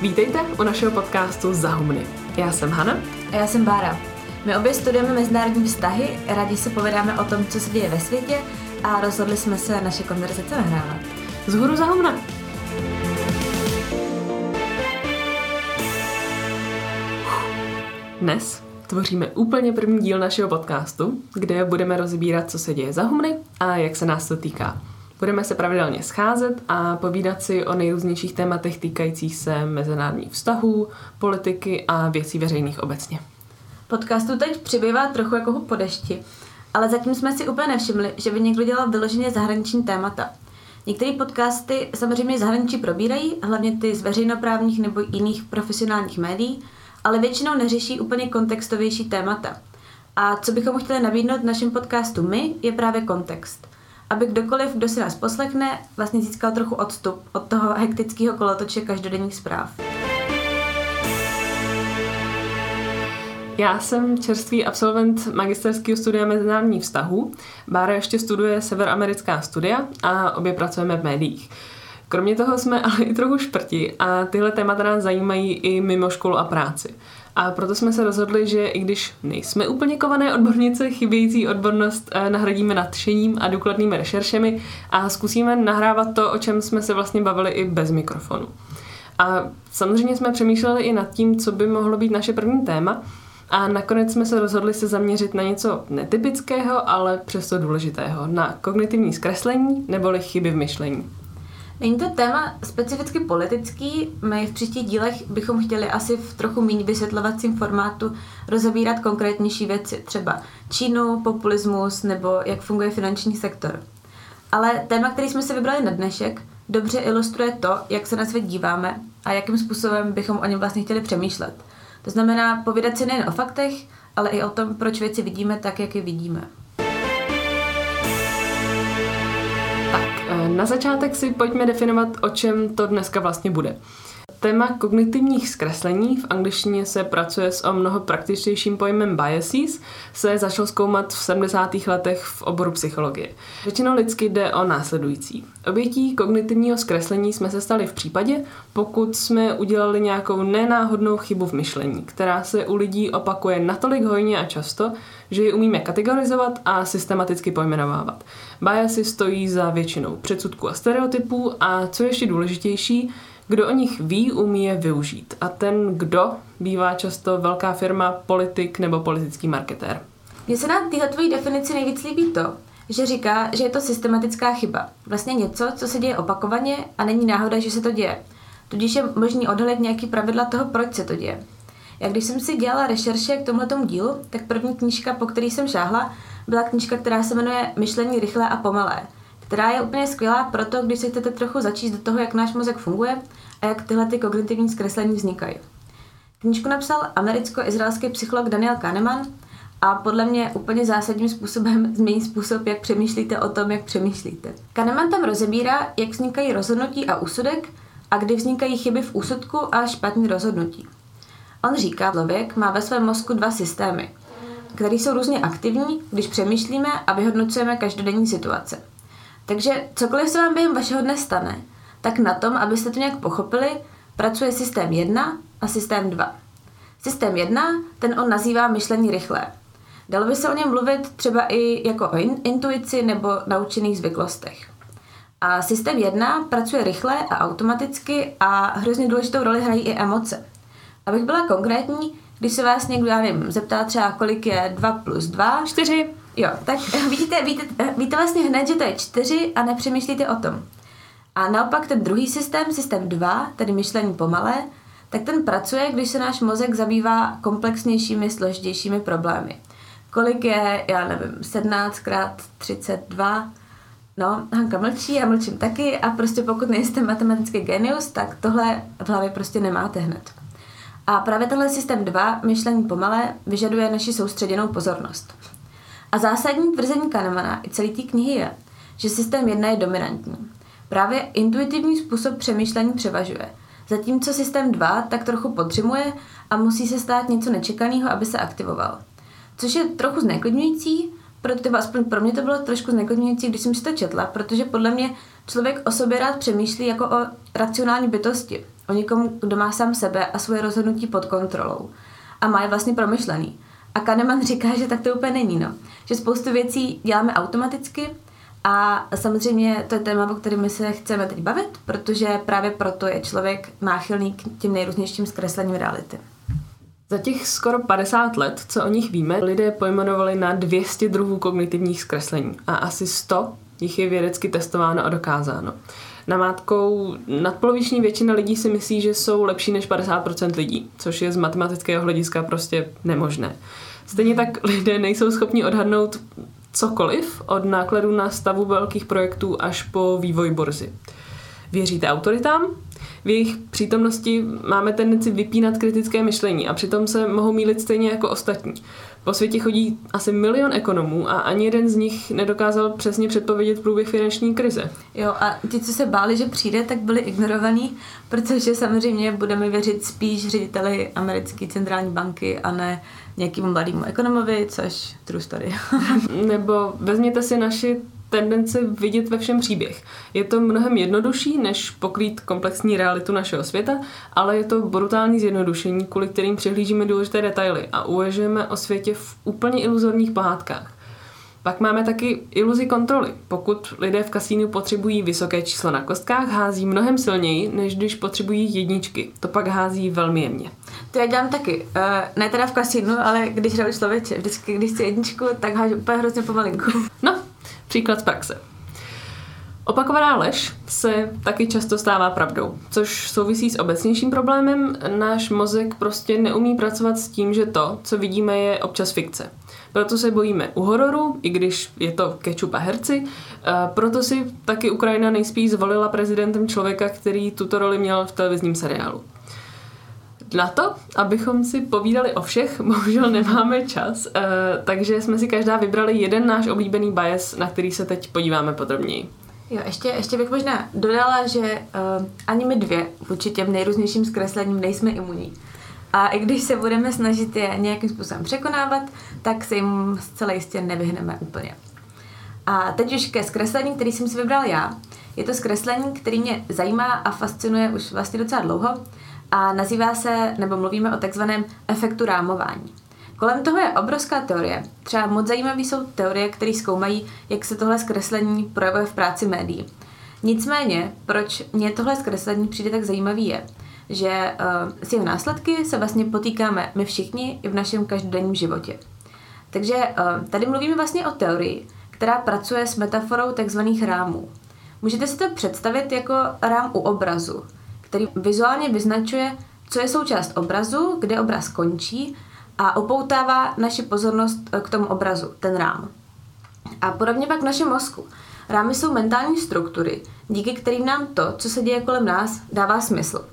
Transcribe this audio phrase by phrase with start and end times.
[0.00, 2.06] Vítejte u našeho podcastu Zahumny.
[2.36, 2.98] Já jsem Hana.
[3.32, 3.98] A já jsem Bára.
[4.44, 8.38] My obě studujeme mezinárodní vztahy, rádi se povědáme o tom, co se děje ve světě
[8.84, 10.96] a rozhodli jsme se naše konverzace nahrávat.
[11.46, 12.14] Zhůru Zahumna!
[18.20, 23.36] Dnes tvoříme úplně první díl našeho podcastu, kde budeme rozbírat, co se děje za humny
[23.60, 24.82] a jak se nás to týká.
[25.18, 30.88] Budeme se pravidelně scházet a povídat si o nejrůznějších tématech týkajících se mezinárodních vztahů,
[31.18, 33.20] politiky a věcí veřejných obecně.
[33.88, 36.22] Podcastu teď přibývá trochu jako po dešti,
[36.74, 40.30] ale zatím jsme si úplně nevšimli, že by někdo dělal vyloženě zahraniční témata.
[40.86, 46.62] Některé podcasty samozřejmě zahraničí probírají, hlavně ty z veřejnoprávních nebo jiných profesionálních médií,
[47.04, 49.56] ale většinou neřeší úplně kontextovější témata.
[50.16, 53.75] A co bychom chtěli nabídnout v našem podcastu my, je právě kontext.
[54.10, 59.34] Aby kdokoliv, kdo si nás poslechne, vlastně získal trochu odstup od toho hektického kolotoče každodenních
[59.34, 59.70] zpráv.
[63.58, 67.32] Já jsem čerstvý absolvent magisterského studia mezinárodních vztahů.
[67.68, 71.50] Bára ještě studuje severoamerická studia a obě pracujeme v médiích.
[72.08, 76.38] Kromě toho jsme ale i trochu šprti a tyhle témata nás zajímají i mimo školu
[76.38, 76.94] a práci.
[77.36, 82.30] A proto jsme se rozhodli, že i když nejsme úplně kované odbornice, chybějící odbornost eh,
[82.30, 87.50] nahradíme nadšením a důkladnými rešeršemi a zkusíme nahrávat to, o čem jsme se vlastně bavili
[87.50, 88.48] i bez mikrofonu.
[89.18, 93.02] A samozřejmě jsme přemýšleli i nad tím, co by mohlo být naše první téma,
[93.50, 99.12] a nakonec jsme se rozhodli se zaměřit na něco netypického, ale přesto důležitého, na kognitivní
[99.12, 101.10] zkreslení neboli chyby v myšlení.
[101.80, 106.84] Není to téma specificky politický, my v příštích dílech bychom chtěli asi v trochu méně
[106.84, 108.12] vysvětlovacím formátu
[108.48, 113.82] rozebírat konkrétnější věci, třeba Čínu, populismus nebo jak funguje finanční sektor.
[114.52, 118.44] Ale téma, který jsme se vybrali na dnešek, dobře ilustruje to, jak se na svět
[118.44, 121.54] díváme a jakým způsobem bychom o něm vlastně chtěli přemýšlet.
[122.02, 123.74] To znamená povídat si nejen o faktech,
[124.16, 126.48] ale i o tom, proč věci vidíme tak, jak je vidíme.
[130.48, 133.76] Na začátek si pojďme definovat, o čem to dneska vlastně bude.
[134.46, 139.80] Téma kognitivních zkreslení, v angličtině se pracuje s o mnoho praktičtějším pojmem biases,
[140.12, 141.74] se začal zkoumat v 70.
[141.86, 143.28] letech v oboru psychologie.
[143.64, 145.44] Většinou lidsky jde o následující.
[145.66, 151.52] Obětí kognitivního zkreslení jsme se stali v případě, pokud jsme udělali nějakou nenáhodnou chybu v
[151.52, 154.92] myšlení, která se u lidí opakuje natolik hojně a často,
[155.30, 158.24] že ji umíme kategorizovat a systematicky pojmenovávat.
[158.60, 163.10] Biasy stojí za většinou předsudků a stereotypů a co ještě důležitější,
[163.48, 165.34] kdo o nich ví, umí je využít.
[165.40, 170.00] A ten kdo bývá často velká firma, politik nebo politický marketér.
[170.46, 172.54] Mně se na téhle tvojí definici nejvíc líbí to,
[172.88, 174.88] že říká, že je to systematická chyba.
[175.06, 178.18] Vlastně něco, co se děje opakovaně a není náhoda, že se to děje.
[178.68, 181.42] Tudíž je možný odhalit nějaký pravidla toho, proč se to děje.
[182.00, 185.68] Jak když jsem si dělala rešerše k tomuto dílu, tak první knížka, po který jsem
[185.68, 186.12] šáhla,
[186.48, 189.02] byla knížka, která se jmenuje Myšlení rychlé a pomalé,
[189.46, 192.76] která je úplně skvělá proto, když se chcete trochu začít do toho, jak náš mozek
[192.76, 193.16] funguje
[193.62, 195.56] a jak tyhle ty kognitivní zkreslení vznikají.
[196.38, 199.26] Knížku napsal americko-izraelský psycholog Daniel Kahneman
[199.80, 204.54] a podle mě úplně zásadním způsobem změní způsob, jak přemýšlíte o tom, jak přemýšlíte.
[204.72, 207.68] Kahneman tam rozebírá, jak vznikají rozhodnutí a úsudek
[208.10, 210.88] a kdy vznikají chyby v úsudku a špatný rozhodnutí.
[211.64, 214.14] On říká, člověk má ve svém mozku dva systémy,
[214.74, 218.82] které jsou různě aktivní, když přemýšlíme a vyhodnocujeme každodenní situace.
[219.46, 221.60] Takže cokoliv se vám během vašeho dne stane,
[222.00, 223.70] tak na tom, abyste to nějak pochopili,
[224.16, 226.34] pracuje systém 1 a systém 2.
[227.02, 227.62] Systém 1,
[227.98, 229.46] ten on nazývá myšlení rychlé.
[230.08, 234.70] Dalo by se o něm mluvit třeba i jako o intuici nebo naučených zvyklostech.
[235.40, 240.46] A systém 1 pracuje rychle a automaticky a hrozně důležitou roli hrají i emoce.
[241.06, 245.26] Abych byla konkrétní, když se vás někdo, já nevím, zeptá třeba, kolik je 2 plus
[245.26, 245.62] 2.
[245.66, 246.14] 4.
[246.36, 246.78] Jo, tak
[247.10, 247.64] vidíte, víte,
[247.98, 250.62] víte vlastně hned, že to je 4 a nepřemýšlíte o tom.
[251.34, 254.54] A naopak ten druhý systém, systém 2, tedy myšlení pomalé,
[255.08, 259.60] tak ten pracuje, když se náš mozek zabývá komplexnějšími, složitějšími problémy.
[260.10, 263.50] Kolik je, já nevím, 17 krát 32,
[264.18, 269.08] No, Hanka mlčí, já mlčím taky a prostě pokud nejste matematický genius, tak tohle v
[269.08, 270.30] hlavě prostě nemáte hned.
[271.06, 275.34] A právě tenhle systém 2, myšlení pomalé, vyžaduje naši soustředěnou pozornost.
[276.16, 278.50] A zásadní tvrzení Kahnemana i celé té knihy je,
[278.96, 280.36] že systém 1 je dominantní.
[280.88, 283.54] Právě intuitivní způsob přemýšlení převažuje,
[283.88, 286.12] zatímco systém 2 tak trochu podřimuje
[286.50, 288.98] a musí se stát něco nečekaného, aby se aktivoval.
[289.56, 291.10] Což je trochu zneklidňující,
[291.42, 294.90] protože aspoň pro mě to bylo trošku zneklidňující, když jsem si to četla, protože podle
[294.90, 295.14] mě
[295.46, 300.26] člověk o sobě rád přemýšlí jako o racionální bytosti o někom, kdo má sám sebe
[300.26, 301.90] a svoje rozhodnutí pod kontrolou
[302.40, 303.58] a má je vlastně promyšlený.
[303.96, 305.74] A Kahneman říká, že tak to úplně není, no.
[306.04, 308.10] Že spoustu věcí děláme automaticky
[308.64, 313.06] a samozřejmě to je téma, o kterém my se chceme teď bavit, protože právě proto
[313.06, 316.18] je člověk náchylný k těm nejrůznějším zkreslením reality.
[317.10, 322.00] Za těch skoro 50 let, co o nich víme, lidé pojmenovali na 200 druhů kognitivních
[322.00, 325.74] zkreslení a asi 100 jich je vědecky testováno a dokázáno.
[326.26, 331.36] Namátkou nadpoloviční většina lidí si myslí, že jsou lepší než 50% lidí, což je z
[331.36, 333.56] matematického hlediska prostě nemožné.
[334.06, 336.20] Stejně tak lidé nejsou schopni odhadnout
[336.72, 340.92] cokoliv od nákladů na stavu velkých projektů až po vývoj borzy.
[341.72, 342.66] Věříte autoritám?
[343.24, 348.30] V jejich přítomnosti máme tendenci vypínat kritické myšlení a přitom se mohou mílit stejně jako
[348.30, 348.74] ostatní.
[349.26, 354.08] Po světě chodí asi milion ekonomů a ani jeden z nich nedokázal přesně předpovědět průběh
[354.08, 354.90] finanční krize.
[355.14, 357.96] Jo, a ti, co se báli, že přijde, tak byli ignorovaní,
[358.28, 363.02] protože samozřejmě budeme věřit spíš řediteli americké centrální banky a ne
[363.36, 365.74] nějakému mladému ekonomovi, což true story.
[366.46, 368.00] Nebo vezměte si naši
[368.30, 370.02] tendenci vidět ve všem příběh.
[370.34, 373.92] Je to mnohem jednodušší, než pokrýt komplexní realitu našeho světa,
[374.32, 379.36] ale je to brutální zjednodušení, kvůli kterým přihlížíme důležité detaily a uvažujeme o světě v
[379.44, 380.96] úplně iluzorních pohádkách.
[381.66, 383.34] Pak máme taky iluzi kontroly.
[383.48, 388.74] Pokud lidé v kasínu potřebují vysoké číslo na kostkách, hází mnohem silněji, než když potřebují
[388.74, 389.30] jedničky.
[389.40, 390.70] To pak hází velmi jemně.
[391.10, 391.76] To já dělám taky.
[391.76, 392.02] Uh,
[392.36, 394.38] ne teda v kasínu, ale když hraju člověče.
[394.38, 396.90] Vždycky, když chci jedničku, tak hážu úplně hrozně pomalinku.
[397.22, 397.35] No,
[397.88, 398.60] příklad z praxe.
[399.84, 404.96] Opakovaná lež se taky často stává pravdou, což souvisí s obecnějším problémem.
[405.18, 409.50] Náš mozek prostě neumí pracovat s tím, že to, co vidíme, je občas fikce.
[409.92, 413.24] Proto se bojíme u hororu, i když je to kečup a herci.
[413.94, 419.24] Proto si taky Ukrajina nejspíš zvolila prezidentem člověka, který tuto roli měl v televizním seriálu.
[420.54, 424.40] Na to, abychom si povídali o všech, bohužel nemáme čas, eh,
[424.84, 429.28] takže jsme si každá vybrali jeden náš oblíbený bias, na který se teď podíváme podrobněji.
[429.70, 434.80] Jo, ještě, ještě bych možná dodala, že uh, ani my dvě vůči těm nejrůznějším zkreslením
[434.80, 435.52] nejsme imunní.
[436.12, 439.02] A i když se budeme snažit je nějakým způsobem překonávat,
[439.42, 441.76] tak se jim zcela jistě nevyhneme úplně.
[442.66, 444.94] A teď už ke zkreslení, který jsem si vybral já.
[445.36, 448.88] Je to zkreslení, který mě zajímá a fascinuje už vlastně docela dlouho
[449.50, 452.94] a nazývá se, nebo mluvíme o takzvaném efektu rámování.
[453.36, 454.82] Kolem toho je obrovská teorie.
[455.02, 459.86] Třeba moc zajímavé jsou teorie, které zkoumají, jak se tohle zkreslení projevuje v práci médií.
[460.42, 463.66] Nicméně, proč mě tohle zkreslení přijde tak zajímavý je,
[464.08, 468.98] že uh, s jeho následky se vlastně potýkáme my všichni i v našem každodenním životě.
[469.70, 474.48] Takže uh, tady mluvíme vlastně o teorii, která pracuje s metaforou takzvaných rámů.
[475.02, 477.64] Můžete si to představit jako rám u obrazu,
[478.06, 479.56] který vizuálně vyznačuje,
[479.90, 482.36] co je součást obrazu, kde obraz končí
[482.78, 486.08] a upoutává naši pozornost eh, k tomu obrazu, ten rám.
[487.00, 488.26] A podobně pak v našem mozku.
[488.68, 493.44] Rámy jsou mentální struktury, díky kterým nám to, co se děje kolem nás, dává smysl.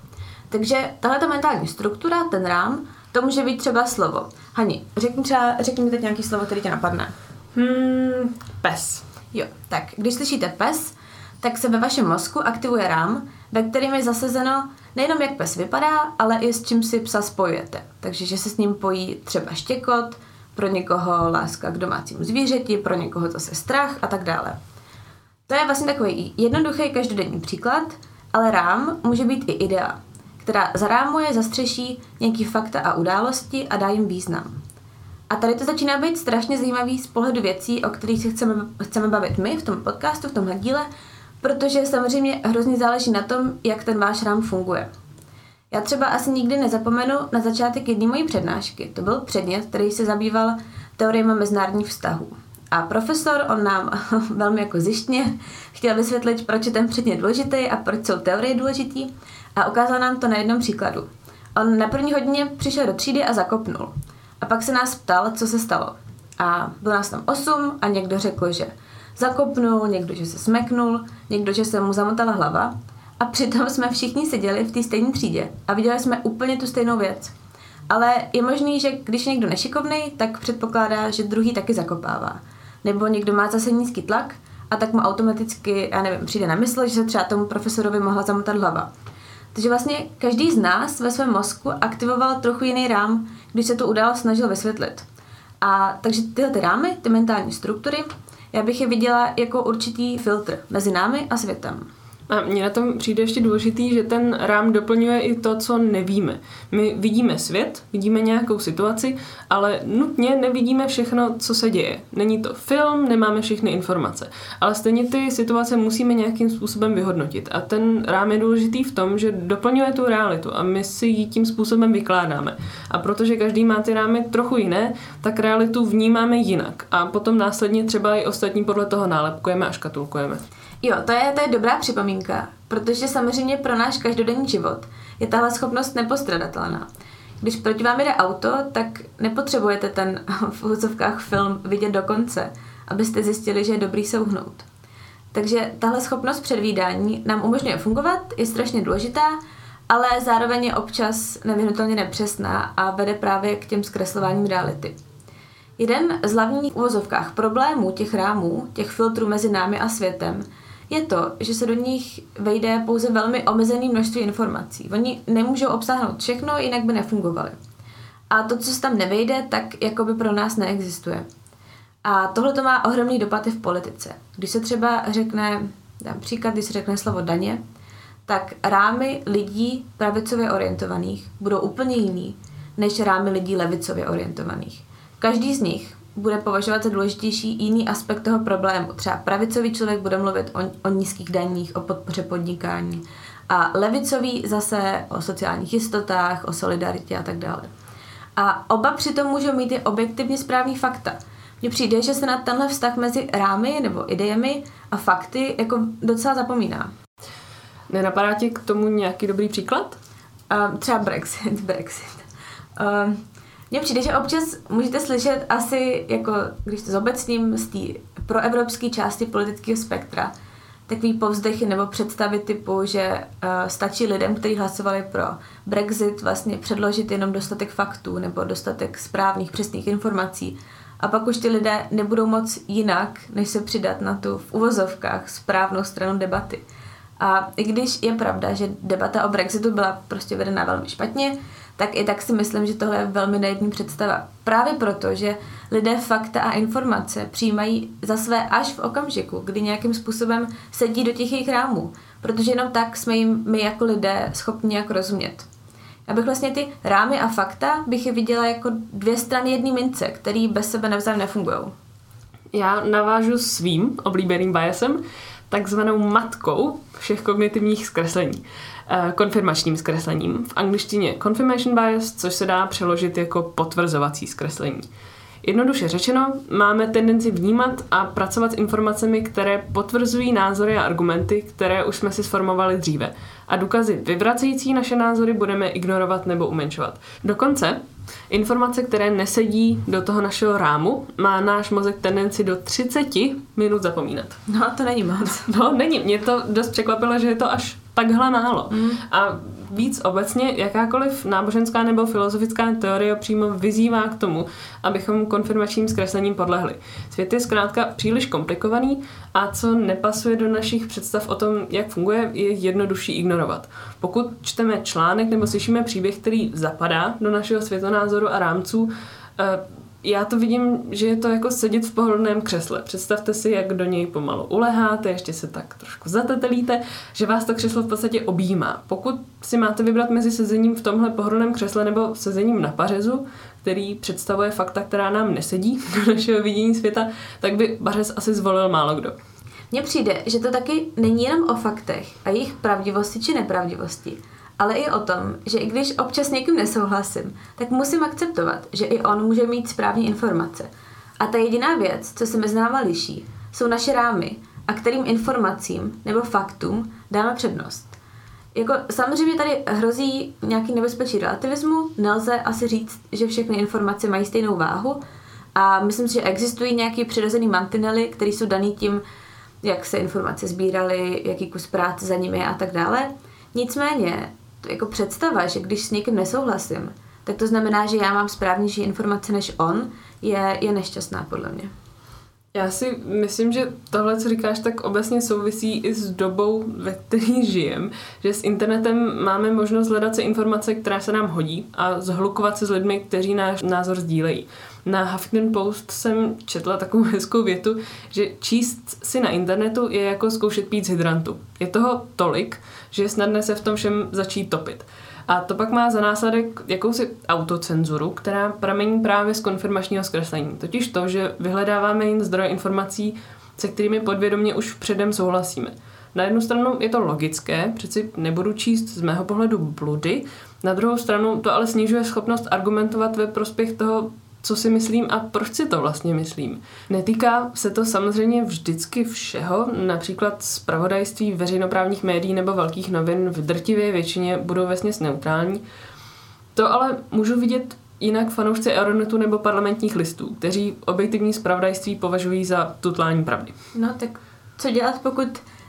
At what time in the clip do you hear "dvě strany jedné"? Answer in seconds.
258.94-259.72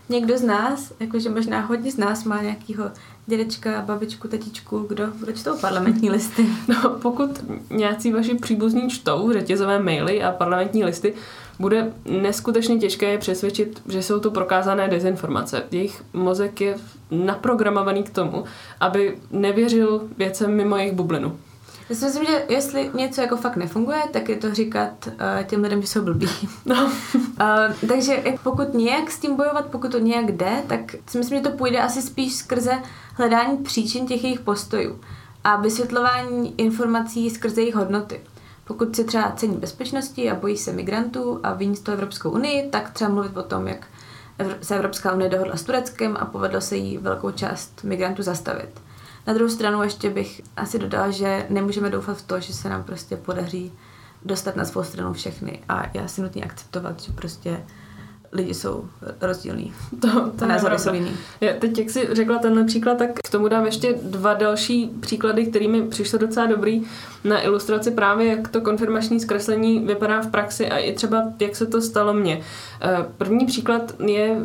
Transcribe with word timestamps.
někdo 0.09 0.39
z 0.39 0.43
nás, 0.43 0.93
jakože 1.01 1.31
možná 1.31 1.61
hodně 1.61 1.93
z 1.93 1.97
nás 1.97 2.25
má 2.25 2.43
nějakýho 2.43 2.91
dědečka, 3.27 3.83
babičku, 3.83 4.29
tetičku, 4.29 4.79
kdo, 4.89 5.07
kdo 5.21 5.33
čtou 5.33 5.59
parlamentní 5.59 6.11
listy? 6.11 6.47
No, 6.69 6.91
pokud 6.91 7.45
nějací 7.71 8.13
vaši 8.13 8.35
příbuzní 8.35 8.91
čtou 8.91 9.33
řetězové 9.33 9.79
maily 9.79 10.23
a 10.23 10.33
parlamentní 10.33 10.85
listy, 10.85 11.15
bude 11.59 11.93
neskutečně 12.05 12.79
těžké 12.79 13.07
je 13.07 13.19
přesvědčit, 13.19 13.83
že 13.89 14.03
jsou 14.03 14.21
to 14.21 14.31
prokázané 14.31 14.89
dezinformace. 14.89 15.63
Jejich 15.71 16.03
mozek 16.13 16.61
je 16.61 16.77
naprogramovaný 17.11 18.03
k 18.03 18.11
tomu, 18.11 18.45
aby 18.81 19.19
nevěřil 19.31 20.09
věcem 20.19 20.55
mimo 20.55 20.77
jejich 20.77 20.93
bublinu. 20.93 21.39
Já 21.89 21.97
si 21.97 22.05
myslím, 22.05 22.25
že 22.25 22.45
jestli 22.49 22.91
něco 22.95 23.21
jako 23.21 23.37
fakt 23.37 23.57
nefunguje, 23.57 24.03
tak 24.13 24.29
je 24.29 24.37
to 24.37 24.55
říkat 24.55 25.07
uh, 25.07 25.13
těm 25.47 25.63
lidem, 25.63 25.83
že 25.83 25.89
jsou 25.89 26.03
blbí. 26.03 26.29
No. 26.67 26.85
uh, 26.85 27.89
takže 27.89 28.25
pokud 28.43 28.75
nějak 28.75 29.11
s 29.11 29.19
tím 29.19 29.37
bojovat, 29.37 29.67
pokud 29.67 29.93
to 29.93 29.99
nějak 29.99 30.33
jde, 30.33 30.63
tak 30.67 30.81
si 31.07 31.19
myslím, 31.19 31.39
že 31.39 31.51
to 31.51 31.57
půjde 31.57 31.81
asi 31.81 32.03
spíš 32.03 32.35
skrze 32.35 32.73
hledání 33.15 33.57
příčin 33.57 34.07
těch 34.07 34.25
jejich 34.25 34.41
postojů 34.41 35.01
a 35.45 35.57
vysvětlování 35.57 36.55
informací 36.61 37.31
skrze 37.31 37.61
jejich 37.61 37.75
hodnoty. 37.75 38.21
Pokud 38.65 38.97
si 38.97 39.05
třeba 39.05 39.33
cení 39.33 39.57
bezpečnosti 39.57 40.31
a 40.31 40.35
bojí 40.35 40.57
se 40.57 40.73
migrantů 40.73 41.41
a 41.43 41.53
viní 41.53 41.77
z 41.77 41.81
toho 41.81 41.95
Evropskou 41.95 42.31
unii, 42.31 42.69
tak 42.71 42.91
třeba 42.91 43.11
mluvit 43.11 43.37
o 43.37 43.43
tom, 43.43 43.69
jak 43.69 43.87
se 44.63 44.77
Evropská 44.77 45.13
unie 45.13 45.31
dohodla 45.31 45.57
s 45.57 45.63
Tureckem 45.63 46.17
a 46.21 46.25
povedlo 46.25 46.61
se 46.61 46.77
jí 46.77 46.99
velkou 46.99 47.31
část 47.31 47.85
migrantů 47.85 48.23
zastavit. 48.23 48.81
Na 49.27 49.35
druhou 49.35 49.51
stranu 49.51 49.83
ještě 49.83 50.11
bych 50.11 50.41
asi 50.57 50.79
dodala, 50.79 51.11
že 51.11 51.47
nemůžeme 51.51 51.91
doufat 51.91 52.19
v 52.19 52.23
to, 52.23 52.41
že 52.41 52.55
se 52.55 52.69
nám 52.69 52.83
prostě 52.83 53.17
podaří 53.17 53.73
dostat 54.25 54.57
na 54.57 54.65
svou 54.65 54.83
stranu 54.83 55.13
všechny. 55.13 55.63
A 55.69 55.91
já 55.95 56.09
si 56.09 56.23
nutně 56.23 56.45
akceptovat, 56.45 57.01
že 57.01 57.13
prostě 57.13 57.65
lidi 58.35 58.55
jsou 58.55 58.85
rozdílní. 59.21 59.73
To, 60.01 60.31
to 60.39 60.47
názory 60.47 60.79
jsou 60.79 60.95
jiný. 60.95 61.11
Je, 61.41 61.55
teď, 61.55 61.79
jak 61.79 61.91
jsi 61.91 62.09
řekla 62.13 62.39
tenhle 62.39 62.65
příklad, 62.65 62.99
tak 62.99 63.11
k 63.25 63.31
tomu 63.31 63.49
dám 63.49 63.67
ještě 63.67 63.95
dva 64.03 64.35
další 64.35 64.91
příklady, 65.01 65.47
kterými 65.47 65.83
přišlo 65.83 66.19
docela 66.19 66.47
dobrý 66.47 66.83
na 67.25 67.43
ilustraci 67.43 67.91
právě, 67.91 68.27
jak 68.27 68.49
to 68.49 68.61
konfirmační 68.61 69.21
zkreslení 69.21 69.81
vypadá 69.81 70.21
v 70.21 70.31
praxi 70.31 70.69
a 70.69 70.79
i 70.79 70.93
třeba, 70.93 71.23
jak 71.41 71.57
se 71.57 71.67
to 71.67 71.81
stalo 71.81 72.15
mně. 72.15 72.41
Eh, 72.81 73.07
první 73.19 73.47
příklad 73.47 73.95
je 74.07 74.37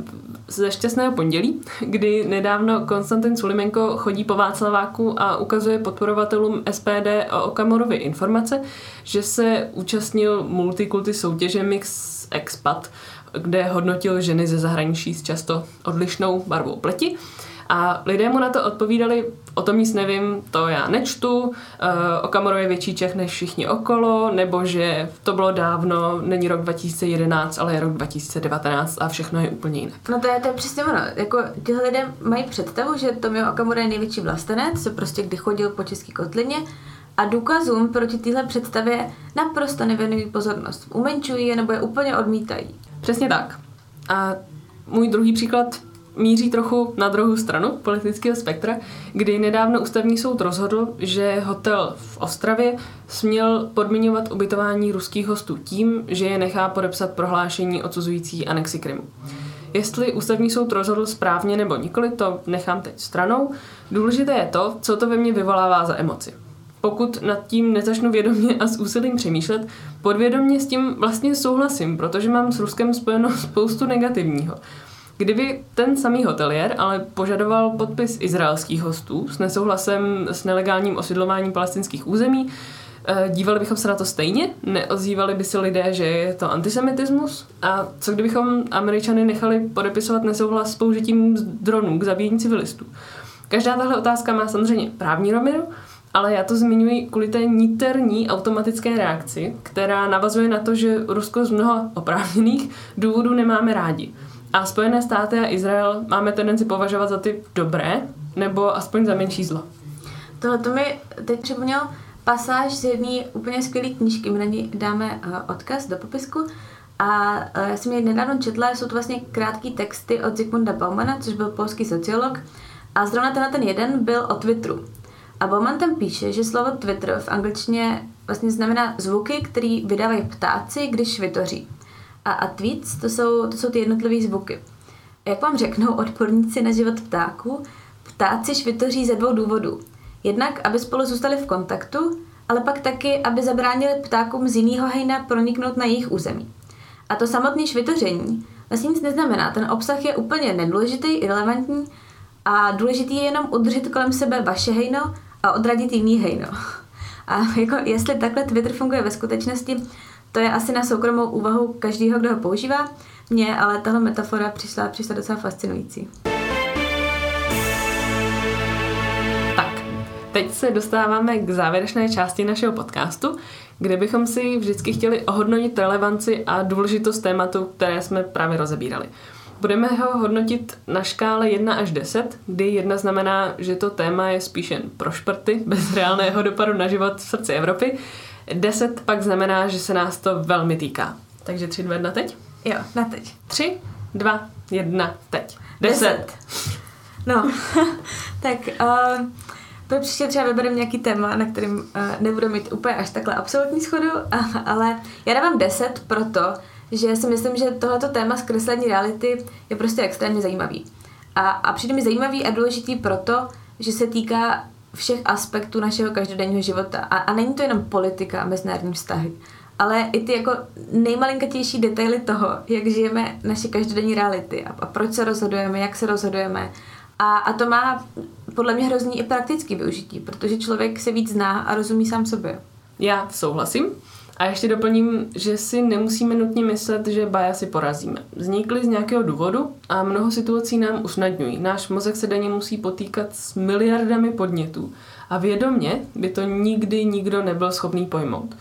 ze 0.48 0.72
šťastného 0.72 1.12
pondělí, 1.12 1.62
kdy 1.80 2.26
nedávno 2.28 2.86
Konstantin 2.86 3.38
Sulimenko 3.38 3.98
chodí 3.98 4.24
po 4.24 4.36
Václaváku 4.36 5.22
a 5.22 5.38
ukazuje 5.38 5.80
podporovatelům 5.80 6.64
SPD 6.72 7.08
o 7.32 7.44
Okamorově 7.44 7.98
informace, 7.98 8.62
že 9.04 9.24
se 9.24 9.70
účastnil 9.74 10.44
multikulty 10.44 11.14
soutěže 11.14 11.64
Mix 11.64 12.10
Expat, 12.32 12.90
kde 13.34 13.64
hodnotil 13.64 14.22
ženy 14.22 14.48
ze 14.48 14.58
zahraničí 14.60 15.14
s 15.14 15.24
často 15.24 15.64
odlišnou 15.84 16.44
barvou 16.48 16.76
pleti. 16.76 17.18
A 17.72 18.02
lidé 18.06 18.30
mu 18.30 18.40
na 18.40 18.50
to 18.50 18.66
odpovídali, 18.66 19.26
o 19.54 19.62
tom 19.62 19.78
nic 19.78 19.94
nevím, 19.94 20.42
to 20.52 20.68
já 20.68 20.88
nečtu, 20.88 21.40
uh, 21.40 21.54
Okamoro 22.24 22.58
je 22.58 22.68
větší 22.68 22.96
Čech 22.96 23.16
než 23.16 23.32
všichni 23.32 23.68
okolo, 23.68 24.32
nebo 24.32 24.66
že 24.66 25.10
to 25.24 25.34
bylo 25.34 25.52
dávno, 25.52 26.22
není 26.22 26.48
rok 26.48 26.62
2011, 26.62 27.60
ale 27.60 27.74
je 27.74 27.80
rok 27.80 27.94
2019 27.94 28.98
a 29.02 29.08
všechno 29.08 29.42
je 29.42 29.50
úplně 29.50 29.80
jinak. 29.80 30.10
No 30.10 30.20
to 30.20 30.28
je, 30.28 30.40
to 30.40 30.48
je 30.48 30.54
přesně 30.54 30.86
ono, 30.86 31.00
jako 31.16 31.44
tyhle 31.64 31.84
lidé 31.84 32.14
mají 32.22 32.44
představu, 32.44 32.98
že 32.98 33.12
Tomio 33.12 33.52
Okamura 33.52 33.82
je 33.82 33.88
největší 33.88 34.22
vlastenec, 34.22 34.84
co 34.84 34.90
prostě 34.90 35.24
kdy 35.24 35.38
chodil 35.38 35.70
po 35.70 35.84
české 35.84 36.12
kotlině 36.12 36.58
a 37.20 37.26
důkazům 37.26 37.88
proti 37.88 38.18
téhle 38.18 38.44
představě 38.44 39.12
naprosto 39.36 39.86
nevěnují 39.86 40.26
pozornost. 40.26 40.88
Umenčují 40.94 41.48
je 41.48 41.56
nebo 41.56 41.72
je 41.72 41.82
úplně 41.82 42.18
odmítají. 42.18 42.76
Přesně 43.02 43.30
tak. 43.30 43.60
A 44.10 44.36
můj 44.88 45.08
druhý 45.08 45.34
příklad 45.34 45.82
míří 46.16 46.50
trochu 46.52 46.94
na 46.98 47.10
druhou 47.10 47.38
stranu 47.38 47.70
politického 47.70 48.36
spektra, 48.36 48.78
kdy 49.14 49.40
nedávno 49.40 49.82
ústavní 49.82 50.18
soud 50.18 50.42
rozhodl, 50.42 50.96
že 50.98 51.40
hotel 51.40 51.94
v 51.98 52.18
Ostravě 52.18 52.76
směl 53.08 53.70
podmiňovat 53.74 54.32
ubytování 54.32 54.92
ruských 54.92 55.28
hostů 55.28 55.58
tím, 55.58 56.04
že 56.08 56.26
je 56.26 56.38
nechá 56.38 56.70
podepsat 56.70 57.12
prohlášení 57.12 57.84
odsuzující 57.84 58.48
anexi 58.48 58.80
Krymu. 58.80 59.04
Jestli 59.74 60.14
ústavní 60.14 60.50
soud 60.50 60.72
rozhodl 60.72 61.06
správně 61.06 61.58
nebo 61.58 61.76
nikoli, 61.76 62.12
to 62.12 62.42
nechám 62.48 62.82
teď 62.82 63.00
stranou. 63.00 63.52
Důležité 63.92 64.34
je 64.34 64.50
to, 64.52 64.78
co 64.82 64.98
to 64.98 65.10
ve 65.10 65.18
mně 65.18 65.34
vyvolává 65.34 65.86
za 65.86 66.00
emoci 66.00 66.34
pokud 66.82 67.22
nad 67.22 67.48
tím 67.48 67.74
nezačnu 67.74 68.12
vědomě 68.12 68.56
a 68.56 68.68
s 68.68 68.80
úsilím 68.80 69.16
přemýšlet, 69.16 69.68
podvědomě 70.02 70.60
s 70.60 70.68
tím 70.68 70.96
vlastně 70.96 71.36
souhlasím, 71.36 71.98
protože 71.98 72.30
mám 72.30 72.52
s 72.52 72.60
Ruskem 72.60 72.94
spojeno 72.94 73.30
spoustu 73.38 73.86
negativního. 73.86 74.56
Kdyby 75.18 75.64
ten 75.76 75.98
samý 75.98 76.24
hotelier 76.24 76.76
ale 76.78 77.00
požadoval 77.14 77.70
podpis 77.70 78.18
izraelských 78.22 78.82
hostů 78.82 79.28
s 79.28 79.40
nesouhlasem 79.40 80.28
s 80.32 80.44
nelegálním 80.44 80.98
osidlováním 80.98 81.52
palestinských 81.52 82.08
území, 82.08 82.48
eh, 83.06 83.30
dívali 83.30 83.60
bychom 83.60 83.78
se 83.78 83.88
na 83.88 83.96
to 83.96 84.06
stejně? 84.06 84.50
Neozývali 84.64 85.36
by 85.36 85.44
si 85.44 85.58
lidé, 85.58 85.94
že 85.94 86.06
je 86.06 86.34
to 86.34 86.52
antisemitismus? 86.52 87.48
A 87.62 87.88
co 88.00 88.12
kdybychom 88.12 88.64
Američany 88.72 89.26
nechali 89.26 89.70
podepisovat 89.74 90.24
nesouhlas 90.24 90.72
s 90.72 90.76
použitím 90.76 91.38
dronů 91.62 92.00
k 92.00 92.04
zabíjení 92.04 92.40
civilistů? 92.40 92.86
Každá 93.48 93.78
tahle 93.78 93.98
otázka 93.98 94.34
má 94.34 94.48
samozřejmě 94.48 94.92
právní 94.98 95.32
rovinu, 95.32 95.64
ale 96.14 96.34
já 96.34 96.44
to 96.44 96.56
zmiňuji 96.56 97.08
kvůli 97.12 97.28
té 97.28 97.46
niterní 97.46 98.30
automatické 98.30 98.98
reakci, 98.98 99.56
která 99.64 100.08
navazuje 100.10 100.50
na 100.50 100.60
to, 100.60 100.76
že 100.76 101.06
Rusko 101.08 101.46
z 101.46 101.52
mnoha 101.52 101.92
oprávněných 101.94 102.70
důvodů 102.98 103.34
nemáme 103.34 103.74
rádi. 103.74 104.14
A 104.54 104.66
Spojené 104.66 105.02
státy 105.02 105.40
a 105.40 105.52
Izrael 105.52 106.04
máme 106.08 106.32
tendenci 106.32 106.66
považovat 106.66 107.10
za 107.10 107.18
ty 107.18 107.44
dobré, 107.56 108.02
nebo 108.36 108.76
aspoň 108.76 109.06
za 109.06 109.16
menší 109.16 109.44
zlo. 109.44 109.64
Tohle 110.40 110.58
to 110.58 110.74
mi 110.74 111.00
teď 111.26 111.42
připomněl 111.42 111.82
pasáž 112.24 112.74
z 112.74 112.84
jedné 112.84 113.26
úplně 113.34 113.62
skvělé 113.62 113.90
knížky. 113.90 114.30
My 114.30 114.40
na 114.40 114.46
ní 114.46 114.72
dáme 114.74 115.22
uh, 115.28 115.56
odkaz 115.56 115.88
do 115.88 115.98
popisku. 115.98 116.48
A 117.00 117.36
uh, 117.36 117.70
já 117.70 117.78
jsem 117.78 117.92
ji 117.92 118.02
nedávno 118.02 118.38
četla, 118.38 118.70
jsou 118.70 118.88
to 118.88 118.96
vlastně 118.96 119.20
krátké 119.20 119.70
texty 119.70 120.22
od 120.24 120.38
Zygmunda 120.38 120.74
Baumana, 120.74 121.18
což 121.20 121.34
byl 121.34 121.50
polský 121.50 121.86
sociolog. 121.86 122.40
A 122.96 123.06
zrovna 123.06 123.32
tenhle 123.32 123.52
ten 123.52 123.64
jeden 123.64 124.06
byl 124.06 124.28
o 124.30 124.36
Twitteru. 124.36 124.86
A 125.40 125.48
Bowman 125.48 125.78
tam 125.78 125.96
píše, 125.96 126.32
že 126.32 126.44
slovo 126.44 126.72
Twitter 126.72 127.20
v 127.20 127.30
angličtině 127.30 128.08
vlastně 128.28 128.52
znamená 128.52 128.96
zvuky, 128.98 129.42
které 129.42 129.80
vydávají 129.86 130.22
ptáci, 130.22 130.88
když 130.88 131.20
vytoří. 131.20 131.68
A, 132.26 132.32
a 132.32 132.48
tweets, 132.48 132.96
to 132.96 133.10
jsou, 133.10 133.48
to 133.48 133.58
jsou 133.58 133.70
ty 133.70 133.80
jednotlivé 133.80 134.28
zvuky. 134.28 134.62
A 135.26 135.30
jak 135.30 135.42
vám 135.42 135.58
řeknou 135.58 135.94
odporníci 135.94 136.62
na 136.62 136.72
život 136.72 137.02
ptáků, 137.02 137.64
ptáci 138.04 138.56
švitoří 138.56 139.06
ze 139.06 139.16
dvou 139.16 139.34
důvodů. 139.34 139.80
Jednak, 140.24 140.62
aby 140.64 140.80
spolu 140.80 141.06
zůstali 141.06 141.38
v 141.38 141.46
kontaktu, 141.46 142.20
ale 142.50 142.62
pak 142.62 142.80
taky, 142.80 143.20
aby 143.20 143.44
zabránili 143.44 143.94
ptákům 144.04 144.48
z 144.48 144.56
jiného 144.56 144.88
hejna 144.88 145.20
proniknout 145.20 145.78
na 145.78 145.86
jejich 145.86 146.12
území. 146.12 146.54
A 147.10 147.16
to 147.16 147.28
samotné 147.28 147.68
švitoření 147.68 148.46
vlastně 148.70 148.90
nic 148.90 149.02
neznamená. 149.02 149.52
Ten 149.52 149.72
obsah 149.72 150.06
je 150.06 150.16
úplně 150.16 150.54
nedůležitý, 150.54 151.08
irrelevantní 151.08 151.86
a 152.46 152.72
důležitý 152.72 153.16
je 153.16 153.24
jenom 153.24 153.48
udržet 153.52 153.88
kolem 153.88 154.14
sebe 154.14 154.42
vaše 154.42 154.72
hejno 154.72 155.14
a 155.44 155.52
odradit 155.52 155.92
jiný 155.92 156.20
hejno. 156.20 156.48
A 157.28 157.40
jako 157.60 157.76
jestli 157.84 158.16
takhle 158.16 158.44
Twitter 158.44 158.74
funguje 158.74 159.02
ve 159.02 159.12
skutečnosti, 159.12 159.76
To 160.32 160.40
je 160.40 160.52
asi 160.52 160.72
na 160.72 160.84
soukromou 160.84 161.30
úvahu 161.30 161.74
každého, 161.74 162.20
kdo 162.20 162.30
ho 162.30 162.40
používá. 162.40 162.90
Mně 163.30 163.56
ale 163.56 163.82
tahle 163.82 164.00
metafora 164.00 164.50
přišla, 164.50 164.88
přišla 164.88 165.16
docela 165.16 165.40
fascinující. 165.40 166.08
Tak, 169.56 169.82
teď 170.32 170.54
se 170.54 170.72
dostáváme 170.72 171.38
k 171.38 171.50
závěrečné 171.50 172.10
části 172.10 172.46
našeho 172.46 172.74
podcastu, 172.74 173.38
kde 173.80 173.98
bychom 173.98 174.28
si 174.28 174.58
vždycky 174.58 174.94
chtěli 174.94 175.22
ohodnotit 175.22 175.80
relevanci 175.80 176.44
a 176.46 176.64
důležitost 176.64 177.20
tématu, 177.20 177.66
které 177.66 178.02
jsme 178.02 178.24
právě 178.24 178.58
rozebírali. 178.58 179.10
Budeme 179.62 179.88
ho 179.88 180.20
hodnotit 180.20 180.78
na 180.88 181.04
škále 181.04 181.50
1 181.50 181.74
až 181.74 181.92
10, 181.92 182.40
kdy 182.48 182.68
1 182.68 182.98
znamená, 182.98 183.54
že 183.58 183.76
to 183.76 183.90
téma 183.90 184.30
je 184.30 184.42
spíš 184.42 184.72
jen 184.72 184.82
pro 184.98 185.12
šprty, 185.12 185.64
bez 185.66 185.94
reálného 185.94 186.42
dopadu 186.42 186.74
na 186.74 186.88
život 186.88 187.18
v 187.18 187.22
srdci 187.22 187.54
Evropy. 187.54 187.98
10 188.54 189.02
pak 189.02 189.24
znamená, 189.24 189.68
že 189.68 189.80
se 189.80 189.94
nás 189.94 190.18
to 190.18 190.44
velmi 190.44 190.78
týká. 190.78 191.18
Takže 191.44 191.68
3, 191.68 191.84
2, 191.84 191.94
1 191.96 192.12
teď? 192.12 192.38
Jo, 192.66 192.78
na 192.96 193.04
teď. 193.06 193.34
3, 193.48 193.78
2, 194.14 194.50
1 194.72 195.16
teď. 195.30 195.58
10. 195.82 196.34
No, 197.26 197.52
tak 198.42 198.58
uh, 198.82 199.26
pro 199.88 200.00
příště 200.00 200.28
třeba 200.28 200.46
vybereme 200.46 200.76
nějaký 200.76 201.00
téma, 201.00 201.36
na 201.36 201.46
kterým 201.46 201.78
uh, 201.78 201.84
nebudu 202.20 202.50
mít 202.50 202.74
úplně 202.74 202.96
až 202.96 203.10
takhle 203.10 203.36
absolutní 203.36 203.82
schodu, 203.82 204.10
ale 204.66 205.00
já 205.26 205.34
dávám 205.34 205.58
10 205.58 206.04
proto, 206.08 206.54
že 206.92 207.16
si 207.16 207.28
myslím, 207.28 207.56
že 207.56 207.72
tohleto 207.72 208.08
téma 208.08 208.38
zkreslení 208.38 208.86
reality 208.86 209.46
je 209.70 209.76
prostě 209.76 210.02
extrémně 210.02 210.42
zajímavý. 210.42 210.86
A, 211.36 211.50
a 211.50 211.74
přijde 211.74 211.94
mi 211.94 212.02
zajímavý 212.02 212.46
a 212.46 212.52
důležitý 212.52 212.96
proto, 212.96 213.48
že 213.80 213.92
se 213.92 214.08
týká 214.08 214.68
všech 214.96 215.22
aspektů 215.26 215.80
našeho 215.80 216.12
každodenního 216.12 216.62
života. 216.62 217.00
A, 217.00 217.18
a 217.18 217.34
není 217.34 217.54
to 217.54 217.62
jenom 217.62 217.86
politika 217.86 218.42
a 218.42 218.46
mezinárodní 218.46 218.94
vztahy, 218.94 219.32
ale 219.80 220.10
i 220.14 220.20
ty 220.20 220.34
jako 220.34 220.52
nejmalinkatější 220.92 221.82
detaily 221.82 222.20
toho, 222.20 222.48
jak 222.68 222.88
žijeme 222.88 223.40
naše 223.44 223.68
každodenní 223.68 224.16
reality 224.16 224.66
a, 224.66 224.76
a 224.80 224.86
proč 224.86 225.14
se 225.14 225.24
rozhodujeme, 225.24 225.80
jak 225.80 225.96
se 225.96 226.06
rozhodujeme. 226.06 226.72
A, 227.20 227.38
a 227.38 227.54
to 227.54 227.70
má 227.70 228.06
podle 228.56 228.74
mě 228.74 228.86
hrozný 228.86 229.20
i 229.20 229.24
praktický 229.24 229.76
využití, 229.76 230.20
protože 230.20 230.58
člověk 230.58 231.00
se 231.00 231.12
víc 231.12 231.32
zná 231.32 231.60
a 231.60 231.76
rozumí 231.76 232.06
sám 232.06 232.26
sobě. 232.26 232.60
Já 233.00 233.28
souhlasím. 233.32 233.86
A 234.40 234.46
ještě 234.46 234.68
doplním, 234.68 235.30
že 235.36 235.58
si 235.58 235.82
nemusíme 235.82 236.36
nutně 236.36 236.64
myslet, 236.64 237.08
že 237.08 237.26
biasy 237.26 237.66
porazíme. 237.66 238.24
Vznikly 238.36 238.86
z 238.86 238.88
nějakého 238.88 239.24
důvodu 239.24 239.72
a 239.90 240.04
mnoho 240.04 240.32
situací 240.32 240.78
nám 240.78 241.04
usnadňují. 241.06 241.60
Náš 241.60 241.90
mozek 241.90 242.16
se 242.16 242.28
denně 242.28 242.50
musí 242.50 242.78
potýkat 242.78 243.36
s 243.36 243.56
miliardami 243.56 244.32
podnětů 244.32 244.94
a 245.30 245.38
vědomně 245.38 246.02
by 246.16 246.30
to 246.30 246.42
nikdy 246.42 247.06
nikdo 247.06 247.44
nebyl 247.44 247.72
schopný 247.72 248.06
pojmout. 248.06 248.56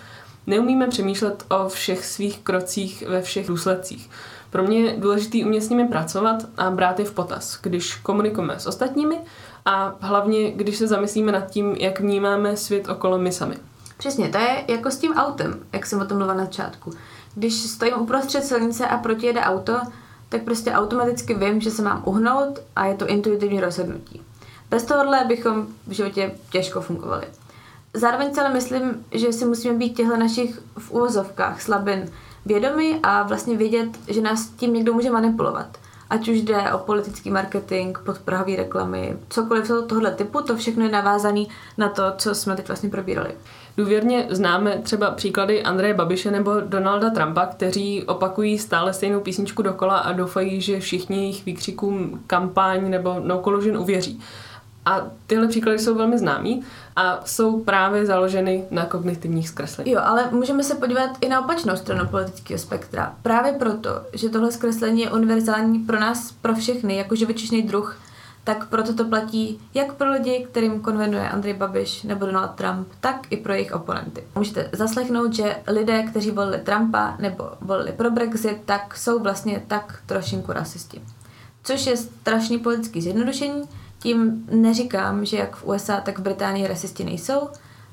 Neumíme 0.46 0.88
přemýšlet 0.88 1.44
o 1.50 1.68
všech 1.68 2.06
svých 2.06 2.38
krocích 2.38 3.04
ve 3.08 3.22
všech 3.22 3.46
důsledcích. 3.46 4.10
Pro 4.50 4.62
mě 4.62 4.80
je 4.80 4.96
důležité 4.96 5.38
umět 5.44 5.60
s 5.60 5.68
nimi 5.68 5.88
pracovat 5.88 6.46
a 6.56 6.70
brát 6.70 6.98
je 6.98 7.04
v 7.04 7.14
potaz, 7.14 7.58
když 7.62 7.94
komunikujeme 7.94 8.60
s 8.60 8.66
ostatními 8.66 9.16
a 9.64 9.96
hlavně, 10.00 10.50
když 10.50 10.76
se 10.76 10.86
zamyslíme 10.86 11.32
nad 11.32 11.50
tím, 11.50 11.74
jak 11.78 12.00
vnímáme 12.00 12.56
svět 12.56 12.88
okolo 12.88 13.18
my 13.18 13.32
sami. 13.32 13.56
Přesně, 13.98 14.28
to 14.28 14.38
je 14.38 14.64
jako 14.68 14.90
s 14.90 14.98
tím 14.98 15.12
autem, 15.12 15.60
jak 15.72 15.86
jsem 15.86 16.00
o 16.00 16.04
tom 16.04 16.16
mluvila 16.16 16.38
na 16.38 16.44
začátku. 16.44 16.90
Když 17.34 17.54
stojím 17.54 17.94
uprostřed 17.98 18.44
silnice 18.44 18.86
a 18.86 18.96
proti 18.96 19.26
jede 19.26 19.40
auto, 19.40 19.80
tak 20.28 20.42
prostě 20.42 20.72
automaticky 20.72 21.34
vím, 21.34 21.60
že 21.60 21.70
se 21.70 21.82
mám 21.82 22.02
uhnout 22.06 22.58
a 22.76 22.86
je 22.86 22.94
to 22.94 23.06
intuitivní 23.06 23.60
rozhodnutí. 23.60 24.22
Bez 24.70 24.84
tohohle 24.84 25.24
bychom 25.24 25.66
v 25.86 25.92
životě 25.92 26.34
těžko 26.50 26.80
fungovali. 26.80 27.26
Zároveň 27.94 28.30
ale 28.40 28.52
myslím, 28.52 29.04
že 29.12 29.32
si 29.32 29.44
musíme 29.44 29.74
být 29.74 29.96
těchto 29.96 30.16
našich 30.16 30.60
v 30.78 30.90
úvozovkách 30.90 31.62
slabin 31.62 32.12
vědomi 32.46 33.00
a 33.02 33.22
vlastně 33.22 33.56
vědět, 33.56 33.88
že 34.08 34.20
nás 34.20 34.48
tím 34.48 34.74
někdo 34.74 34.92
může 34.92 35.10
manipulovat. 35.10 35.78
Ať 36.10 36.28
už 36.28 36.40
jde 36.40 36.72
o 36.72 36.78
politický 36.78 37.30
marketing, 37.30 37.98
podprahový 37.98 38.56
reklamy, 38.56 39.18
cokoliv 39.28 39.70
tohle 39.86 40.10
typu, 40.10 40.42
to 40.42 40.56
všechno 40.56 40.84
je 40.84 40.90
navázané 40.90 41.44
na 41.78 41.88
to, 41.88 42.02
co 42.16 42.34
jsme 42.34 42.56
teď 42.56 42.68
vlastně 42.68 42.88
probírali. 42.88 43.34
Důvěrně 43.78 44.26
známe 44.30 44.78
třeba 44.82 45.10
příklady 45.10 45.62
Andreje 45.62 45.94
Babiše 45.94 46.30
nebo 46.30 46.60
Donalda 46.60 47.10
Trumpa, 47.10 47.46
kteří 47.46 48.04
opakují 48.04 48.58
stále 48.58 48.92
stejnou 48.92 49.20
písničku 49.20 49.62
dokola 49.62 49.98
a 49.98 50.12
doufají, 50.12 50.60
že 50.60 50.80
všichni 50.80 51.16
jejich 51.16 51.44
výkřikům 51.44 52.20
kampaň 52.26 52.90
nebo 52.90 53.16
no 53.24 53.40
collusion 53.42 53.76
uvěří. 53.76 54.20
A 54.84 55.06
tyhle 55.26 55.48
příklady 55.48 55.78
jsou 55.78 55.94
velmi 55.94 56.18
známí 56.18 56.62
a 56.96 57.20
jsou 57.24 57.60
právě 57.60 58.06
založeny 58.06 58.64
na 58.70 58.84
kognitivních 58.86 59.48
zkresleních. 59.48 59.92
Jo, 59.92 60.00
ale 60.04 60.28
můžeme 60.30 60.62
se 60.62 60.74
podívat 60.74 61.10
i 61.20 61.28
na 61.28 61.44
opačnou 61.44 61.76
stranu 61.76 62.06
politického 62.10 62.58
spektra. 62.58 63.14
Právě 63.22 63.52
proto, 63.52 63.90
že 64.12 64.28
tohle 64.28 64.52
zkreslení 64.52 65.00
je 65.02 65.10
univerzální 65.10 65.78
pro 65.78 66.00
nás, 66.00 66.32
pro 66.32 66.54
všechny, 66.54 66.96
jako 66.96 67.14
živočišný 67.14 67.62
druh, 67.62 67.96
tak 68.48 68.68
proto 68.68 68.94
to 68.94 69.04
platí 69.04 69.60
jak 69.74 69.92
pro 69.92 70.12
lidi, 70.12 70.46
kterým 70.50 70.80
konvenuje 70.80 71.28
Andrej 71.28 71.54
Babiš 71.54 72.02
nebo 72.02 72.26
Donald 72.26 72.50
Trump, 72.50 72.88
tak 73.00 73.26
i 73.30 73.36
pro 73.36 73.52
jejich 73.52 73.72
oponenty. 73.72 74.24
Můžete 74.34 74.70
zaslechnout, 74.72 75.34
že 75.34 75.56
lidé, 75.66 76.02
kteří 76.02 76.30
volili 76.30 76.58
Trumpa 76.58 77.16
nebo 77.18 77.50
volili 77.60 77.92
pro 77.92 78.10
Brexit, 78.10 78.58
tak 78.64 78.96
jsou 78.96 79.18
vlastně 79.18 79.62
tak 79.66 79.98
trošinku 80.06 80.52
rasisti. 80.52 81.02
Což 81.62 81.86
je 81.86 81.96
strašný 81.96 82.58
politický 82.58 83.02
zjednodušení, 83.02 83.62
tím 83.98 84.46
neříkám, 84.50 85.24
že 85.24 85.36
jak 85.36 85.56
v 85.56 85.64
USA, 85.64 86.00
tak 86.00 86.18
v 86.18 86.22
Británii 86.22 86.66
rasisti 86.66 87.04
nejsou, 87.04 87.48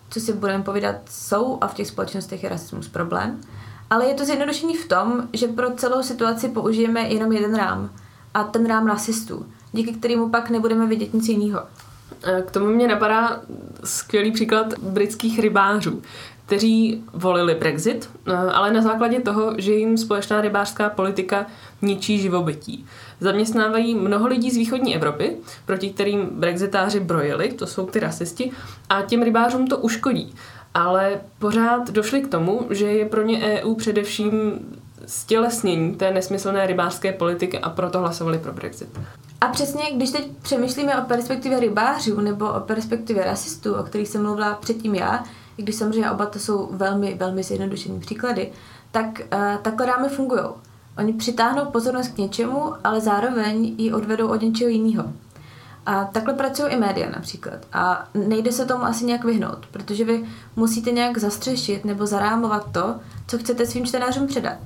co 0.10 0.20
si 0.20 0.34
budeme 0.34 0.64
povídat, 0.64 0.96
jsou 1.10 1.58
a 1.62 1.68
v 1.68 1.74
těch 1.74 1.88
společnostech 1.88 2.44
je 2.44 2.50
rasismus 2.50 2.88
problém. 2.88 3.42
Ale 3.90 4.06
je 4.06 4.14
to 4.14 4.26
zjednodušení 4.26 4.78
v 4.78 4.88
tom, 4.88 5.28
že 5.34 5.48
pro 5.48 5.72
celou 5.76 6.04
situaci 6.04 6.48
použijeme 6.48 7.02
jenom 7.02 7.32
jeden 7.32 7.56
rám. 7.56 7.90
A 8.36 8.44
ten 8.44 8.66
rám 8.66 8.88
rasistů 8.88 9.46
díky 9.72 9.94
kterému 9.94 10.30
pak 10.30 10.50
nebudeme 10.50 10.86
vidět 10.86 11.14
nic 11.14 11.28
jiného. 11.28 11.62
K 12.46 12.52
tomu 12.52 12.66
mě 12.66 12.88
napadá 12.88 13.42
skvělý 13.84 14.32
příklad 14.32 14.80
britských 14.80 15.40
rybářů, 15.40 16.02
kteří 16.46 17.04
volili 17.14 17.56
Brexit, 17.56 18.10
ale 18.54 18.74
na 18.74 18.82
základě 18.82 19.20
toho, 19.20 19.54
že 19.58 19.74
jim 19.74 19.98
společná 19.98 20.42
rybářská 20.42 20.90
politika 20.90 21.46
ničí 21.82 22.20
živobytí. 22.20 22.86
Zaměstnávají 23.20 23.96
mnoho 23.96 24.28
lidí 24.28 24.52
z 24.52 24.58
východní 24.58 24.96
Evropy, 24.96 25.38
proti 25.66 25.90
kterým 25.90 26.30
brexitáři 26.32 27.00
brojili, 27.00 27.54
to 27.54 27.68
jsou 27.68 27.86
ty 27.86 28.00
rasisti, 28.00 28.52
a 28.90 29.02
těm 29.02 29.24
rybářům 29.24 29.68
to 29.68 29.78
uškodí. 29.78 30.36
Ale 30.74 31.22
pořád 31.40 31.92
došli 31.92 32.22
k 32.22 32.28
tomu, 32.28 32.68
že 32.70 32.86
je 32.86 33.06
pro 33.06 33.22
ně 33.22 33.40
EU 33.40 33.76
především 33.76 34.60
stělesnění 35.06 35.96
té 35.96 36.12
nesmyslné 36.12 36.68
rybářské 36.68 37.12
politiky 37.12 37.60
a 37.60 37.70
proto 37.70 38.00
hlasovali 38.00 38.40
pro 38.40 38.54
Brexit. 38.54 39.00
A 39.42 39.48
přesně, 39.48 39.82
když 39.96 40.12
teď 40.12 40.28
přemýšlíme 40.42 41.02
o 41.02 41.06
perspektivě 41.06 41.60
rybářů 41.60 42.22
nebo 42.22 42.54
o 42.54 42.60
perspektivě 42.60 43.24
rasistů, 43.24 43.76
o 43.76 43.84
kterých 43.84 44.08
jsem 44.08 44.24
mluvila 44.24 44.54
předtím 44.54 44.96
já, 44.96 45.24
i 45.58 45.64
když 45.64 45.76
samozřejmě 45.76 46.12
oba 46.12 46.26
to 46.26 46.40
jsou 46.40 46.70
velmi, 46.72 47.14
velmi 47.14 47.44
zjednodušený 47.44 48.00
příklady, 48.00 48.52
tak 48.92 49.06
uh, 49.06 49.62
takhle 49.62 49.86
rámy 49.86 50.10
fungují. 50.10 50.44
Oni 50.98 51.14
přitáhnou 51.14 51.66
pozornost 51.66 52.08
k 52.08 52.18
něčemu, 52.18 52.74
ale 52.84 53.02
zároveň 53.02 53.76
ji 53.78 53.94
odvedou 53.94 54.28
od 54.28 54.42
něčeho 54.42 54.70
jiného. 54.70 55.04
A 55.86 56.06
takhle 56.06 56.34
pracují 56.34 56.74
i 56.74 56.78
média 56.78 57.10
například. 57.10 57.60
A 57.74 58.08
nejde 58.14 58.52
se 58.52 58.66
tomu 58.66 58.84
asi 58.84 59.06
nějak 59.06 59.24
vyhnout, 59.24 59.66
protože 59.72 60.06
vy 60.06 60.26
musíte 60.56 60.92
nějak 60.92 61.18
zastřešit 61.18 61.86
nebo 61.86 62.06
zarámovat 62.06 62.72
to, 62.72 62.96
co 63.28 63.38
chcete 63.38 63.66
svým 63.66 63.86
čtenářům 63.86 64.28
předat. 64.28 64.58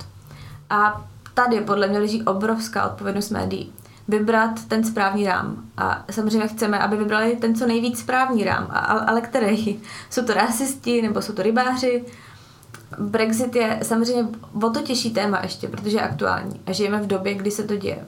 A 0.70 1.06
tady 1.34 1.60
podle 1.60 1.88
mě 1.88 1.98
leží 1.98 2.22
obrovská 2.22 2.86
odpovědnost 2.86 3.30
médií 3.30 3.72
vybrat 4.10 4.64
ten 4.68 4.84
správný 4.84 5.26
rám. 5.26 5.64
A 5.76 6.04
samozřejmě 6.10 6.48
chceme, 6.48 6.78
aby 6.78 6.96
vybrali 6.96 7.36
ten 7.36 7.54
co 7.54 7.66
nejvíc 7.66 7.98
správný 7.98 8.44
rám. 8.44 8.66
A, 8.70 8.78
ale 8.78 9.20
který? 9.20 9.80
Jsou 10.10 10.24
to 10.24 10.34
rasisti 10.34 11.02
nebo 11.02 11.22
jsou 11.22 11.32
to 11.32 11.42
rybáři? 11.42 12.04
Brexit 12.98 13.56
je 13.56 13.78
samozřejmě 13.82 14.28
o 14.62 14.70
to 14.70 14.82
těžší 14.82 15.10
téma 15.10 15.40
ještě, 15.42 15.68
protože 15.68 15.96
je 15.96 16.02
aktuální 16.02 16.60
a 16.66 16.72
žijeme 16.72 17.00
v 17.00 17.06
době, 17.06 17.34
kdy 17.34 17.50
se 17.50 17.62
to 17.62 17.76
děje. 17.76 18.04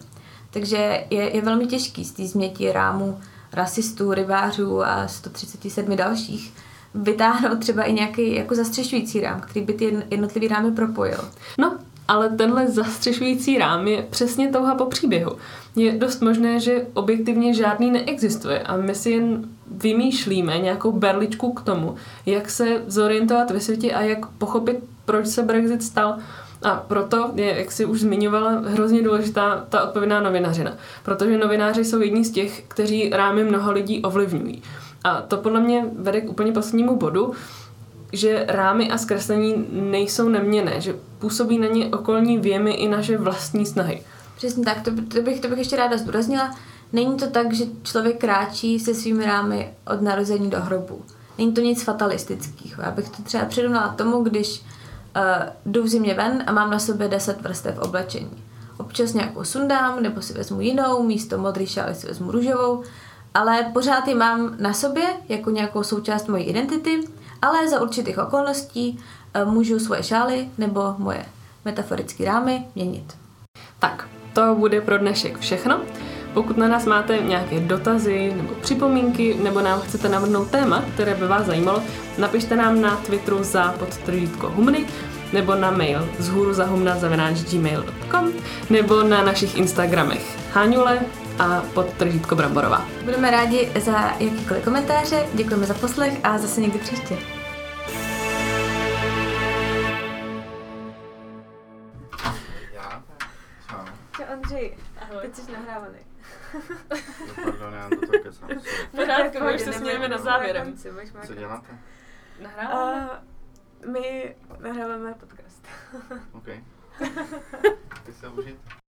Takže 0.51 1.05
je, 1.11 1.37
je 1.37 1.43
velmi 1.43 1.67
těžký 1.67 2.05
z 2.05 2.13
té 2.13 2.27
změti 2.27 2.73
rámu 2.73 3.21
rasistů, 3.53 4.13
rybářů 4.13 4.85
a 4.85 5.09
137 5.09 5.97
dalších 5.97 6.55
vytáhnout 6.95 7.59
třeba 7.59 7.83
i 7.83 7.93
nějaký 7.93 8.35
jako 8.35 8.55
zastřešující 8.55 9.21
rám, 9.21 9.41
který 9.41 9.65
by 9.65 9.73
ty 9.73 10.05
jednotlivý 10.11 10.49
rámy 10.49 10.73
propojil. 10.73 11.31
No, 11.59 11.79
ale 12.09 12.29
tenhle 12.29 12.69
zastřešující 12.69 13.59
rám 13.59 13.89
je 13.89 14.07
přesně 14.11 14.49
touha 14.49 14.75
po 14.75 14.87
příběhu. 14.87 15.33
Je 15.77 15.93
dost 15.93 16.23
možné, 16.23 16.61
že 16.61 16.87
objektivně 16.95 17.55
žádný 17.55 17.91
neexistuje 17.91 18.63
a 18.63 18.77
my 18.77 18.95
si 18.95 19.11
jen 19.11 19.49
vymýšlíme 19.71 20.59
nějakou 20.59 20.93
berličku 20.93 21.53
k 21.53 21.63
tomu, 21.63 21.95
jak 22.27 22.51
se 22.51 22.83
zorientovat 22.87 23.51
ve 23.51 23.61
světě 23.61 23.93
a 23.93 24.01
jak 24.01 24.27
pochopit, 24.27 24.79
proč 25.05 25.27
se 25.27 25.43
Brexit 25.43 25.83
stal. 25.83 26.19
A 26.63 26.77
proto 26.77 27.31
je, 27.35 27.59
jak 27.59 27.73
si 27.73 27.85
už 27.85 28.01
zmiňovala, 28.01 28.51
hrozně 28.51 29.03
důležitá 29.03 29.67
ta 29.69 29.83
odpovědná 29.83 30.21
novinařina. 30.21 30.77
Protože 31.03 31.39
novináři 31.39 31.85
jsou 31.85 32.01
jedni 32.01 32.25
z 32.25 32.31
těch, 32.31 32.63
kteří 32.69 33.11
rámy 33.11 33.45
mnoho 33.45 33.73
lidí 33.73 34.03
ovlivňují. 34.03 34.63
A 35.05 35.21
to 35.21 35.37
podle 35.37 35.61
mě 35.61 35.85
vede 35.99 36.21
k 36.21 36.31
úplně 36.31 36.53
poslednímu 36.53 36.97
bodu, 36.97 37.33
že 38.13 38.45
rámy 38.49 38.91
a 38.91 38.99
zkreslení 38.99 39.67
nejsou 39.71 40.29
neměné, 40.29 40.81
že 40.81 40.95
působí 41.19 41.59
na 41.59 41.67
ně 41.67 41.87
okolní 41.87 42.39
věmy 42.39 42.73
i 42.73 42.89
naše 42.89 43.19
vlastní 43.19 43.67
snahy. 43.67 44.03
Přesně 44.37 44.65
tak, 44.65 44.83
to, 44.83 44.91
to, 45.09 45.23
bych, 45.23 45.41
to 45.41 45.49
bych 45.49 45.59
ještě 45.59 45.77
ráda 45.77 45.97
zdůraznila. 45.97 46.55
Není 46.93 47.17
to 47.17 47.27
tak, 47.27 47.53
že 47.53 47.65
člověk 47.83 48.21
kráčí 48.21 48.81
se 48.81 48.95
svými 48.95 49.25
rámy 49.25 49.75
od 49.87 50.03
narození 50.03 50.51
do 50.51 50.61
hrobu. 50.61 51.03
Není 51.39 51.53
to 51.53 51.61
nic 51.61 51.83
fatalistického. 51.83 52.83
Já 52.83 52.91
bych 52.91 53.09
to 53.09 53.23
třeba 53.23 53.45
přirovnala 53.45 53.89
tomu, 53.89 54.23
když 54.23 54.61
uh, 54.61 54.63
jdu 55.67 55.83
v 55.83 55.89
zimě 55.89 56.15
ven 56.15 56.45
a 56.47 56.53
mám 56.53 56.71
na 56.71 56.79
sobě 56.79 57.09
10 57.09 57.41
vrstev 57.41 57.79
oblečení. 57.79 58.43
Občas 58.79 59.13
nějakou 59.13 59.45
sundám, 59.45 60.03
nebo 60.03 60.23
si 60.23 60.33
vezmu 60.33 60.61
jinou, 60.61 61.03
místo 61.03 61.39
modrý 61.39 61.67
šály 61.67 61.95
si 61.95 62.07
vezmu 62.07 62.33
růžovou, 62.33 62.83
ale 63.35 63.71
pořád 63.73 64.09
ji 64.09 64.15
mám 64.15 64.57
na 64.59 64.73
sobě 64.73 65.05
jako 65.29 65.51
nějakou 65.51 65.83
součást 65.83 66.29
mojí 66.29 66.45
identity, 66.45 67.01
ale 67.43 67.69
za 67.69 67.81
určitých 67.83 68.19
okolností 68.19 68.99
uh, 69.45 69.53
můžu 69.53 69.79
svoje 69.79 70.03
šály 70.03 70.49
nebo 70.59 70.95
moje 70.99 71.25
metaforické 71.65 72.25
rámy 72.25 72.67
měnit. 72.75 73.17
Tak, 73.79 74.09
to 74.33 74.55
bude 74.55 74.81
pro 74.81 74.99
dnešek 74.99 75.39
všechno. 75.39 75.81
Pokud 76.35 76.57
na 76.57 76.69
nás 76.69 76.87
máte 76.87 77.19
nějaké 77.19 77.61
dotazy 77.61 78.33
nebo 78.37 78.55
připomínky, 78.55 79.37
nebo 79.43 79.61
nám 79.61 79.81
chcete 79.81 80.09
navrhnout 80.09 80.51
téma, 80.51 80.85
které 80.95 81.15
by 81.15 81.27
vás 81.27 81.47
zajímalo, 81.47 81.83
napište 82.19 82.57
nám 82.57 82.81
na 82.81 82.97
Twitteru 82.97 83.45
za 83.45 83.75
podtržítko 83.79 84.51
humny, 84.51 84.87
nebo 85.33 85.55
na 85.55 85.71
mail 85.71 86.09
z 86.19 86.29
hůru 86.29 86.55
gmail.com 87.51 88.33
nebo 88.71 89.03
na 89.03 89.25
našich 89.25 89.57
Instagramech 89.57 90.53
Háňule 90.53 91.01
a 91.39 91.63
podtržítko 91.75 92.37
Bramborová. 92.37 92.87
Budeme 93.05 93.31
rádi 93.31 93.73
za 93.81 93.99
jakýkoliv 94.19 94.65
komentáře, 94.65 95.27
děkujeme 95.35 95.67
za 95.67 95.75
poslech 95.75 96.25
a 96.25 96.39
zase 96.39 96.61
někdy 96.61 96.79
příště. 96.79 97.19
Andřej, 104.33 104.77
teď 105.23 105.35
jsi 105.35 105.53
nahrávaný. 105.53 105.99
Pardon, 107.45 107.75
já 107.75 107.89
to 107.89 108.07
tak 108.07 108.23
kecám. 108.23 108.49
Pořádku, 108.91 109.45
my 109.45 109.55
už 109.55 109.61
se 109.61 109.73
smějeme 109.73 110.09
na 110.09 110.19
závěrem. 110.19 110.77
Co 111.27 111.35
děláte? 111.35 111.79
Nahráváme? 112.43 113.23
My 113.93 114.37
nahráváme 114.59 115.15
podcast. 115.15 115.67
OK. 116.33 116.47
Ty 118.05 118.13
se 118.13 118.29
užít? 118.29 118.82